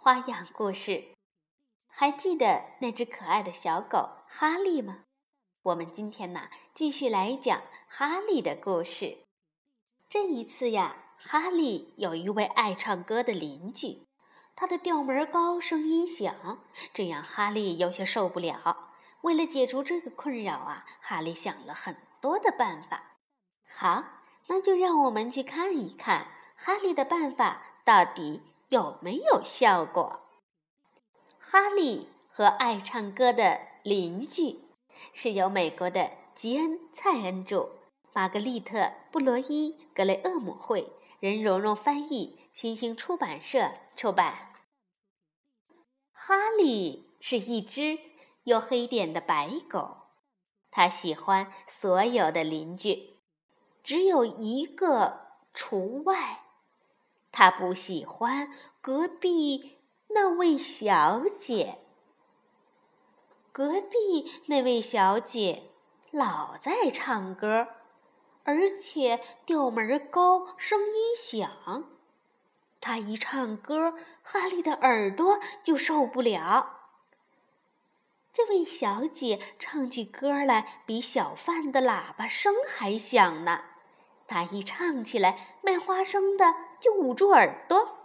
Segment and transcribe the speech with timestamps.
[0.00, 1.08] 花样故事，
[1.88, 5.00] 还记得那只可爱的小狗哈利吗？
[5.64, 9.18] 我们今天呢，继续来讲哈利的故事。
[10.08, 14.06] 这一次呀，哈利有一位爱唱歌的邻居，
[14.54, 16.60] 他的调门高，声音响，
[16.94, 18.92] 这让哈利有些受不了。
[19.22, 23.16] 为了解除这个困扰啊，哈利想了很多的办法。
[23.68, 24.04] 好，
[24.46, 28.42] 那就让我们去看一看哈利的办法到底。
[28.68, 30.20] 有没有效果？
[31.38, 34.60] 哈利和爱唱歌的邻居
[35.14, 37.70] 是由美国的吉恩·蔡恩著，
[38.12, 38.78] 玛格丽特·
[39.10, 44.52] 布罗伊·格雷厄姆绘，任蓉蓉翻译，新星出版社出版。
[46.12, 47.98] 哈利是一只
[48.44, 49.96] 有黑点的白狗，
[50.70, 53.16] 它喜欢所有的邻居，
[53.82, 56.42] 只有一个除外。
[57.38, 58.50] 他不喜欢
[58.80, 61.78] 隔壁那位小姐。
[63.52, 65.70] 隔壁那位小姐
[66.10, 67.68] 老在唱歌，
[68.42, 71.84] 而且调门高，声音响。
[72.80, 73.94] 她一唱歌，
[74.24, 76.80] 哈利的耳朵就受不了。
[78.32, 83.62] 这位小姐唱起歌来，比小贩的喇叭声还响呢。
[84.28, 87.96] 她一唱起来，卖花生的就捂住耳朵。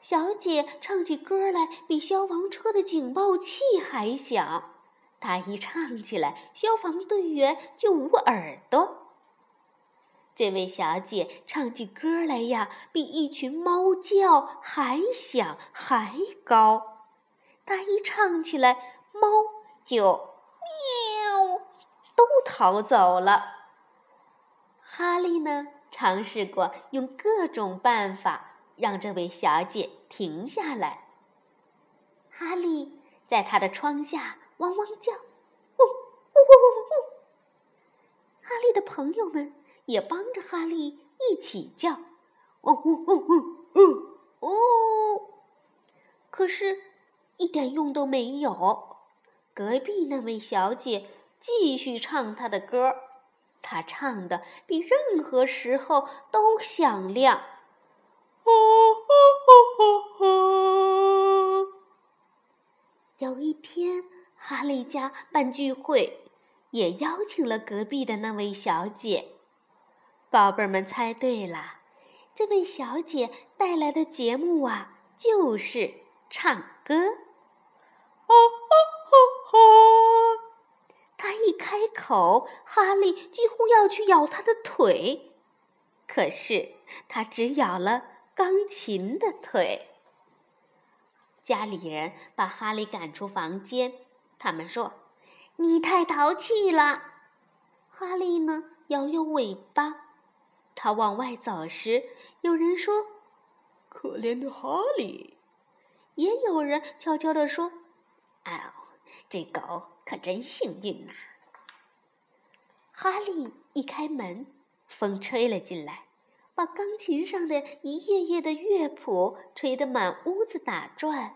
[0.00, 4.70] 小姐唱起歌来，比消防车的警报器还响。
[5.20, 8.98] 她一唱起来，消防队员就捂耳朵。
[10.34, 17.04] 这位小姐唱起歌来呀，比一群猫叫还响还高。
[17.66, 19.28] 她一唱起来，猫
[19.84, 21.60] 就喵，
[22.16, 23.61] 都逃走了。
[24.94, 31.08] 哈利呢，尝试过用各种办法让这位小姐停下来。
[32.30, 36.92] 哈利在他的窗下汪汪叫，呜呜呜呜呜。
[38.42, 39.54] 哈利的朋友们
[39.86, 41.00] 也帮着哈利
[41.30, 41.92] 一起叫，
[42.60, 43.32] 呜呜呜呜
[43.72, 45.30] 呜呜。
[46.28, 46.82] 可是，
[47.38, 48.98] 一点用都没有。
[49.54, 51.06] 隔壁那位小姐
[51.40, 52.94] 继续唱她的歌。
[53.62, 57.40] 他唱的比任何时候都响亮。
[63.18, 64.04] 有一天，
[64.36, 66.24] 哈利家办聚会，
[66.70, 69.36] 也邀请了隔壁的那位小姐。
[70.28, 71.76] 宝贝儿们猜对了，
[72.34, 76.94] 这位小姐带来的节目啊，就是唱歌。
[78.26, 78.34] 他
[81.46, 85.32] 一开口，哈利几乎要去咬他的腿，
[86.06, 86.74] 可是
[87.08, 88.04] 他只咬了
[88.34, 89.88] 钢琴的腿。
[91.42, 93.94] 家里人把哈利赶出房间，
[94.38, 94.92] 他们说
[95.56, 97.02] ：“你太淘气了。”
[97.90, 100.06] 哈利呢，摇摇尾巴。
[100.74, 102.04] 他往外走时，
[102.40, 103.06] 有人说
[103.88, 105.38] ：“可怜的哈利。”
[106.16, 107.72] 也有人悄悄地说
[108.44, 111.12] ：“哎呦，这狗。”可真幸运呐！
[113.02, 114.46] 哈利一开门，
[114.86, 116.04] 风吹了进来，
[116.54, 121.34] 把钢琴上的一页页的乐谱吹得满屋子打转。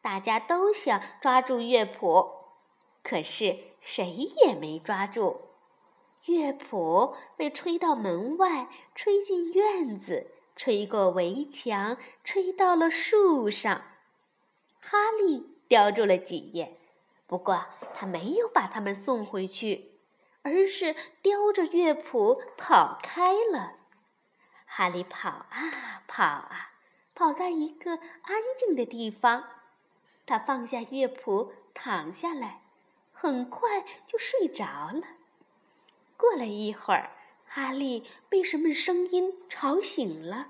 [0.00, 2.30] 大家都想抓住乐谱，
[3.02, 5.40] 可是谁也没抓住。
[6.26, 13.82] 乐谱被吹到门外，吹进院子，吹过围墙，吹到了树上。
[14.78, 16.78] 哈利叼住了几页。
[17.26, 19.91] 不过，他没有把它们送回去，
[20.42, 23.76] 而是叼着乐谱跑开了。
[24.66, 26.72] 哈利跑啊跑啊，
[27.14, 29.44] 跑到一个安静的地方，
[30.26, 32.62] 他放下乐谱，躺下来，
[33.12, 35.02] 很快就睡着了。
[36.16, 37.10] 过了一会儿，
[37.46, 40.48] 哈利被什么声音吵醒了。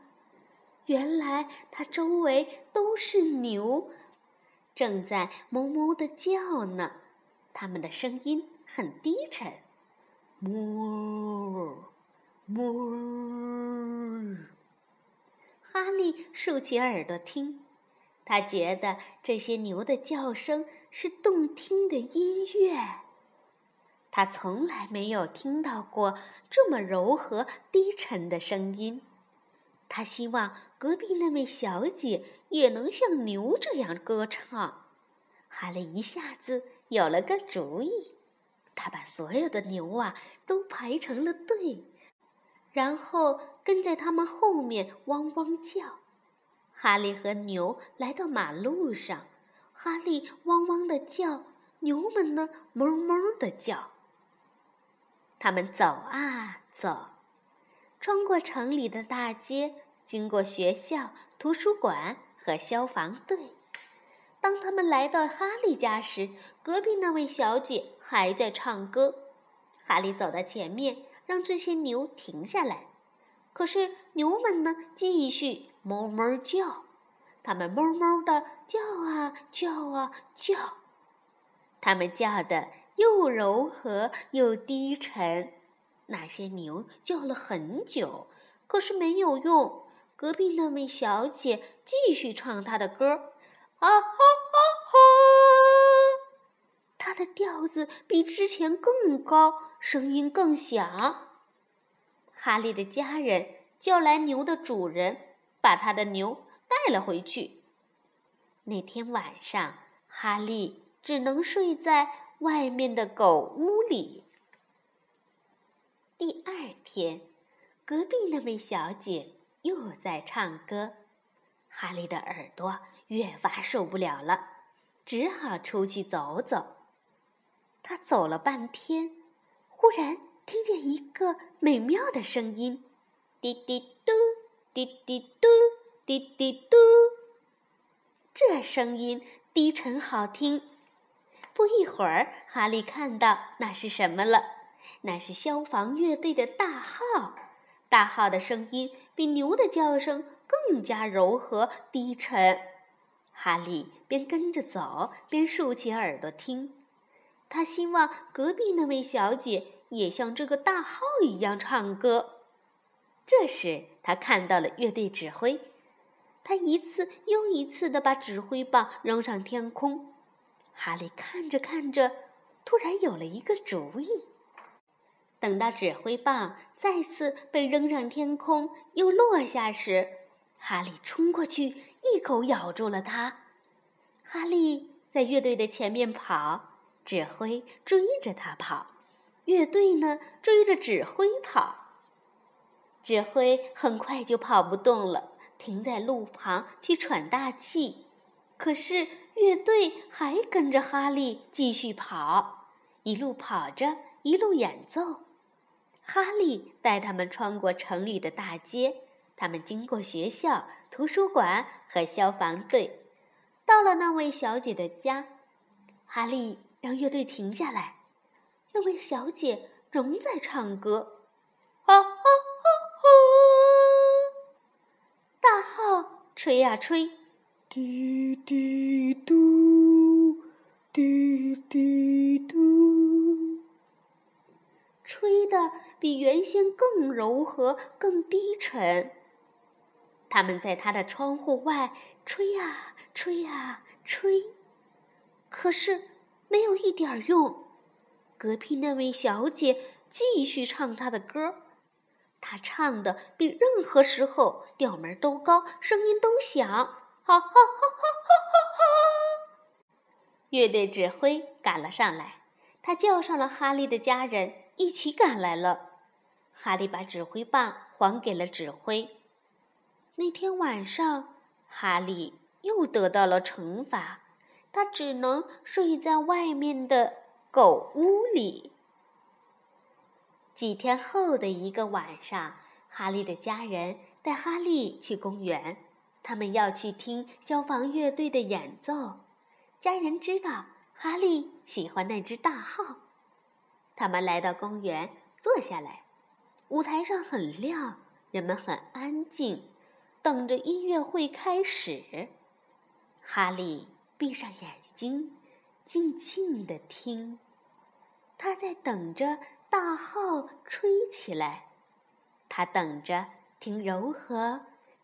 [0.87, 3.91] 原来，他周围都是牛。
[4.75, 6.93] 正在哞哞的叫呢，
[7.53, 9.53] 它们的声音很低沉，
[10.43, 11.77] 哞
[12.47, 14.39] 哞。
[15.63, 17.61] 哈利竖起耳朵听，
[18.25, 22.77] 他觉得这些牛的叫声是动听的音乐。
[24.11, 26.19] 他从来没有听到过
[26.51, 29.01] 这么柔和低沉的声音。
[29.89, 34.87] 他希望隔壁那位小姐也能像牛这样歌唱。
[35.49, 38.13] 哈利一下子有了个主意，
[38.75, 40.15] 他把所有的牛啊
[40.47, 41.85] 都排成了队，
[42.73, 46.01] 然后跟在他们后面汪汪叫。
[46.73, 49.27] 哈利和牛来到马路上，
[49.73, 51.45] 哈利汪汪的叫，
[51.81, 53.91] 牛们呢哞哞的叫。
[55.39, 57.09] 他们走啊走。
[58.01, 63.39] 穿过城里的大街，经过学校、图书馆和消防队。
[64.43, 66.31] 当他们来到哈利家时，
[66.65, 69.15] 隔壁那位小姐还在唱歌。
[69.87, 72.89] 哈利走到前面，让这些牛停下来。
[73.53, 76.83] 可是牛们呢，继续哞哞叫。
[77.45, 80.57] 它们哞哞的叫啊叫啊叫，
[81.81, 82.67] 它们叫的
[82.97, 85.53] 又柔和又低沉。
[86.07, 88.27] 那些牛叫了很久，
[88.67, 89.85] 可是没有用。
[90.17, 93.33] 隔壁那位小姐继续唱她的歌，
[93.83, 94.99] 啊哈哈哈！
[96.99, 101.29] 她的调子比之前更高，声音更响。
[102.33, 105.17] 哈利的家人叫来牛的主人，
[105.61, 107.61] 把他的牛带了回去。
[108.63, 109.75] 那天晚上，
[110.07, 114.23] 哈利只能睡在外面的狗屋里。
[116.17, 116.53] 第二
[116.85, 117.21] 天，
[117.85, 119.33] 隔壁那位小姐
[119.63, 120.93] 又在唱歌，
[121.69, 122.79] 哈利的耳朵
[123.13, 124.49] 越发受不了了，
[125.05, 126.77] 只好出去走走。
[127.83, 129.11] 他走了半天，
[129.69, 130.17] 忽然
[130.47, 132.83] 听见一个美妙的声音
[133.39, 134.13] ：“滴滴嘟，
[134.73, 135.49] 滴滴嘟，
[136.07, 136.77] 滴滴嘟。”
[138.33, 139.23] 这声音
[139.53, 140.63] 低沉好听。
[141.53, 144.43] 不一会儿，哈利看到那是什么了。
[145.03, 147.35] 那是消防乐队的大号，
[147.91, 152.72] 大号的声音比牛的叫声更加柔和低沉。
[153.45, 156.73] 哈利边跟着走，边竖起耳朵听。
[157.49, 162.39] 他希望隔壁那位小姐也像这个大号一样唱歌。
[163.27, 165.61] 这时，他看到了乐队指挥，
[166.45, 170.15] 他一次又一次地把指挥棒扔上天空。
[170.73, 172.13] 哈利看着看着，
[172.65, 174.29] 突然有了一个主意。
[175.41, 180.09] 等到指挥棒再次被扔上天空，又落下时，
[180.65, 181.75] 哈利冲过去，
[182.05, 183.39] 一口咬住了它。
[184.23, 188.87] 哈利在乐队的前面跑，指挥追着他跑，
[189.45, 191.75] 乐队呢追着指挥跑。
[193.03, 198.07] 指挥很快就跑不动了，停在路旁去喘大气。
[198.57, 202.69] 可是乐队还跟着哈利继续跑，
[203.03, 205.25] 一路跑着，一路演奏。
[206.03, 209.03] 哈利带他们穿过城里的大街，
[209.37, 213.07] 他们经过学校、图书馆和消防队，
[213.67, 215.27] 到了那位小姐的家。
[216.07, 217.97] 哈利让乐队停下来，
[218.73, 221.23] 那位小姐仍在唱歌。
[221.85, 222.23] 啊哈哈
[223.01, 223.09] 哈！
[225.41, 227.11] 大号吹呀吹，
[227.69, 230.45] 滴滴嘟，
[230.93, 233.63] 滴滴嘟，
[235.05, 235.73] 吹的。
[236.03, 239.13] 比原先更柔和、更低沉。
[240.33, 241.93] 他们在他的窗户外
[242.25, 244.47] 吹呀吹呀吹，
[245.51, 246.09] 可是
[246.49, 247.67] 没有一点用。
[248.39, 251.57] 隔壁那位小姐继续唱她的歌，
[252.41, 256.67] 她唱的比任何时候调门都高，声音都响。
[256.67, 258.85] 哈哈哈哈哈哈哈！
[260.49, 262.37] 乐队指挥赶了上来，
[262.81, 265.91] 他叫上了哈利的家人，一起赶来了。
[266.55, 269.19] 哈利把指挥棒还给了指挥。
[270.17, 271.35] 那天晚上，
[271.69, 274.21] 哈利又得到了惩罚，
[274.71, 277.15] 他只能睡在外面的
[277.51, 278.73] 狗屋里。
[280.55, 282.57] 几天后的一个晚上，
[282.89, 285.79] 哈利的家人带哈利去公园，
[286.23, 289.21] 他们要去听消防乐队的演奏。
[289.81, 292.97] 家人知道哈利喜欢那只大号，
[293.97, 295.09] 他们来到公园，
[295.41, 296.05] 坐下来。
[296.69, 297.99] 舞台上很亮，
[298.31, 299.72] 人们很安静，
[300.23, 302.29] 等着音乐会开始。
[303.21, 305.37] 哈利闭上眼睛，
[305.85, 307.39] 静静地听。
[308.39, 309.39] 他在等着
[309.69, 311.67] 大号吹起来，
[312.49, 313.27] 他等着
[313.61, 314.63] 听柔和、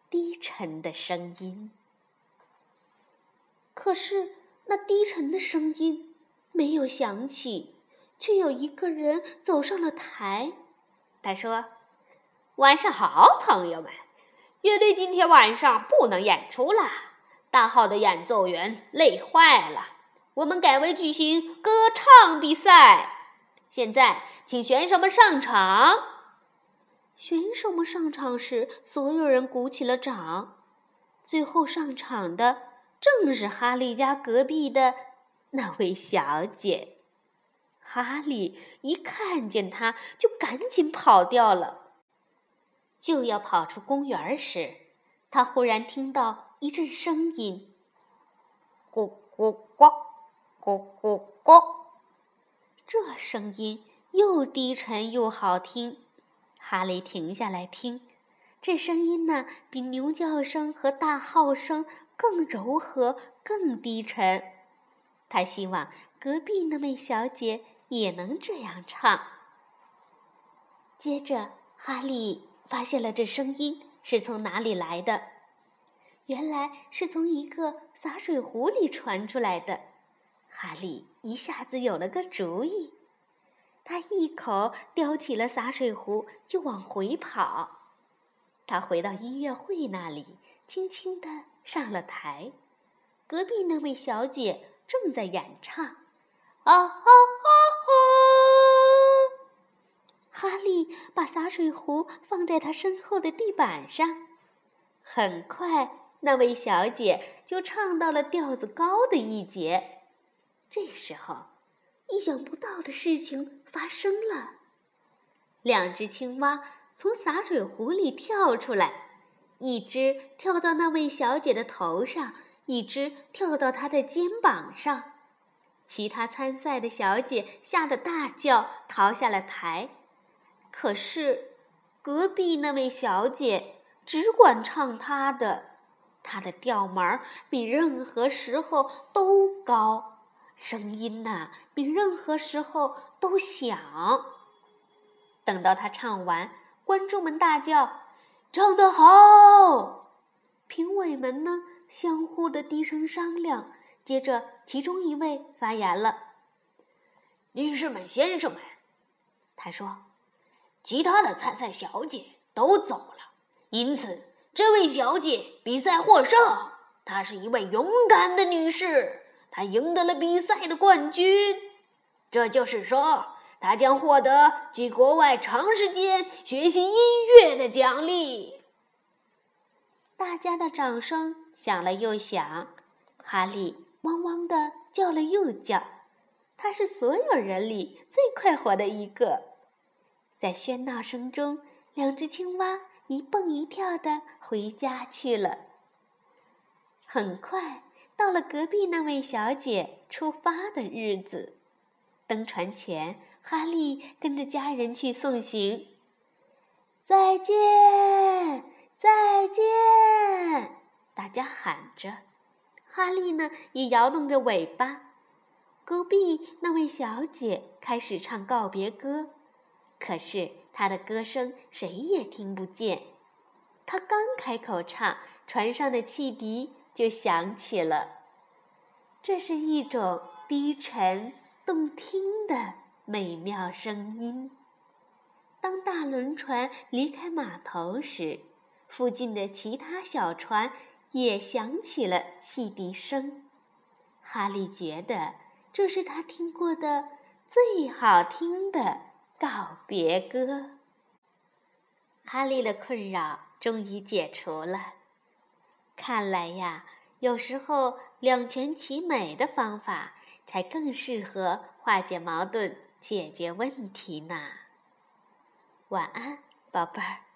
[0.09, 1.71] 低沉的声音。
[3.75, 4.35] 可是
[4.67, 6.15] 那低沉的声音
[6.53, 7.77] 没有响起，
[8.19, 10.53] 却有一个人走上了台。
[11.23, 11.65] 他说
[12.57, 13.93] ：“晚上好，朋友们，
[14.63, 16.83] 乐队今天晚上不能演出了，
[17.51, 19.87] 大号的演奏员累坏了，
[20.35, 23.11] 我们改为举行歌唱比赛。
[23.69, 25.99] 现在，请选手们上场。”
[27.17, 30.57] 选手们上场时，所有人鼓起了掌。
[31.25, 32.63] 最后上场的。
[33.01, 34.93] 正是哈利家隔壁的
[35.51, 36.97] 那位小姐。
[37.81, 41.88] 哈利一看见她，就赶紧跑掉了。
[43.01, 44.75] 就要跑出公园时，
[45.31, 47.75] 他忽然听到一阵声音
[48.93, 49.87] ：“咕咕呱，
[50.61, 51.63] 咕咕呱。”
[52.87, 55.99] 这声音又低沉又好听。
[56.59, 58.07] 哈利停下来听，
[58.61, 61.85] 这声音呢，比牛叫声和大号声。
[62.21, 64.43] 更柔和，更低沉。
[65.29, 69.21] 他希望隔壁那位小姐也能这样唱。
[70.99, 75.23] 接着，哈利发现了这声音是从哪里来的。
[76.27, 79.81] 原来是从一个洒水壶里传出来的。
[80.49, 82.95] 哈利一下子有了个主意，
[83.85, 87.79] 他一口叼起了洒水壶，就往回跑。
[88.67, 91.29] 他回到音乐会那里，轻轻地。
[91.65, 92.53] 上了台，
[93.27, 95.85] 隔壁那位小姐正在演唱。
[95.85, 95.95] 啊
[96.65, 97.93] 啊啊啊！
[100.41, 104.09] 哈利把洒水壶放在他身后的地板上。
[105.03, 105.91] 很快，
[106.21, 110.03] 那位小姐就唱到了调子高的一节。
[110.71, 111.47] 这时候，
[112.09, 114.51] 意想不到的事情发生了：
[115.63, 116.63] 两只青蛙
[116.95, 119.07] 从洒水壶里跳出来。
[119.59, 122.33] 一只跳到那位小姐的头上，
[122.67, 125.03] 一只跳到她的肩膀上。
[125.85, 129.89] 其他参赛的小姐吓得大叫，逃下了台。
[130.81, 131.57] 可是，
[132.03, 135.71] 隔壁那位小姐只管唱她的，
[136.23, 140.21] 她的调门儿比任何时候都高，
[140.55, 143.77] 声音呐比任何时候都响。
[145.43, 146.53] 等到她唱完，
[146.85, 148.03] 观众们大叫。
[148.53, 150.13] 唱得好！
[150.69, 153.73] 评委们呢，相互的低声商量。
[154.05, 156.19] 接着，其中一位发言了
[157.51, 158.63] ：“女士们、先生们，
[159.57, 159.97] 他说，
[160.89, 163.35] 其他的参赛小姐都走了，
[163.69, 164.23] 因此
[164.55, 166.41] 这位小姐比赛获胜。
[167.05, 171.61] 她是一位勇敢的女士，她赢得了比赛的冠军。
[172.31, 176.95] 这就是说。”他将获得去国外长时间学习音
[177.27, 178.63] 乐的奖励。
[180.17, 182.69] 大家的掌声响了又响，
[183.23, 185.83] 哈利汪汪的叫了又叫，
[186.57, 189.58] 他是所有人里最快活的一个。
[190.39, 191.61] 在喧闹声中，
[191.95, 195.59] 两只青蛙一蹦一跳的回家去了。
[197.05, 197.83] 很快
[198.17, 201.55] 到了隔壁那位小姐出发的日子，
[202.27, 203.19] 登船前。
[203.41, 205.89] 哈利跟着家人去送行。
[207.07, 207.57] 再见，
[208.95, 209.63] 再见！
[211.15, 212.19] 大家喊着。
[212.91, 215.15] 哈利呢，也摇动着尾巴。
[215.87, 219.31] 隔壁那位小姐开始唱告别歌，
[219.99, 223.03] 可是他的歌声谁也听不见。
[223.87, 228.19] 他刚开口唱，船上的汽笛就响起了。
[229.23, 231.33] 这是一种低沉
[231.65, 232.75] 动听的。
[233.11, 234.51] 美妙声音。
[235.63, 238.41] 当大轮船离开码头时，
[238.87, 240.71] 附近的其他小船
[241.13, 243.49] 也响起了汽笛声。
[244.21, 245.37] 哈利觉得
[245.73, 247.09] 这是他听过的
[247.49, 249.01] 最好听的
[249.39, 250.71] 告别歌。
[252.25, 254.95] 哈利的困扰终于解除了。
[255.97, 256.85] 看来呀，
[257.21, 260.15] 有时候两全其美的方法
[260.47, 262.77] 才更适合化解矛盾。
[263.01, 264.51] 解决问题呢？
[265.91, 266.39] 晚安，
[266.73, 267.28] 宝贝儿。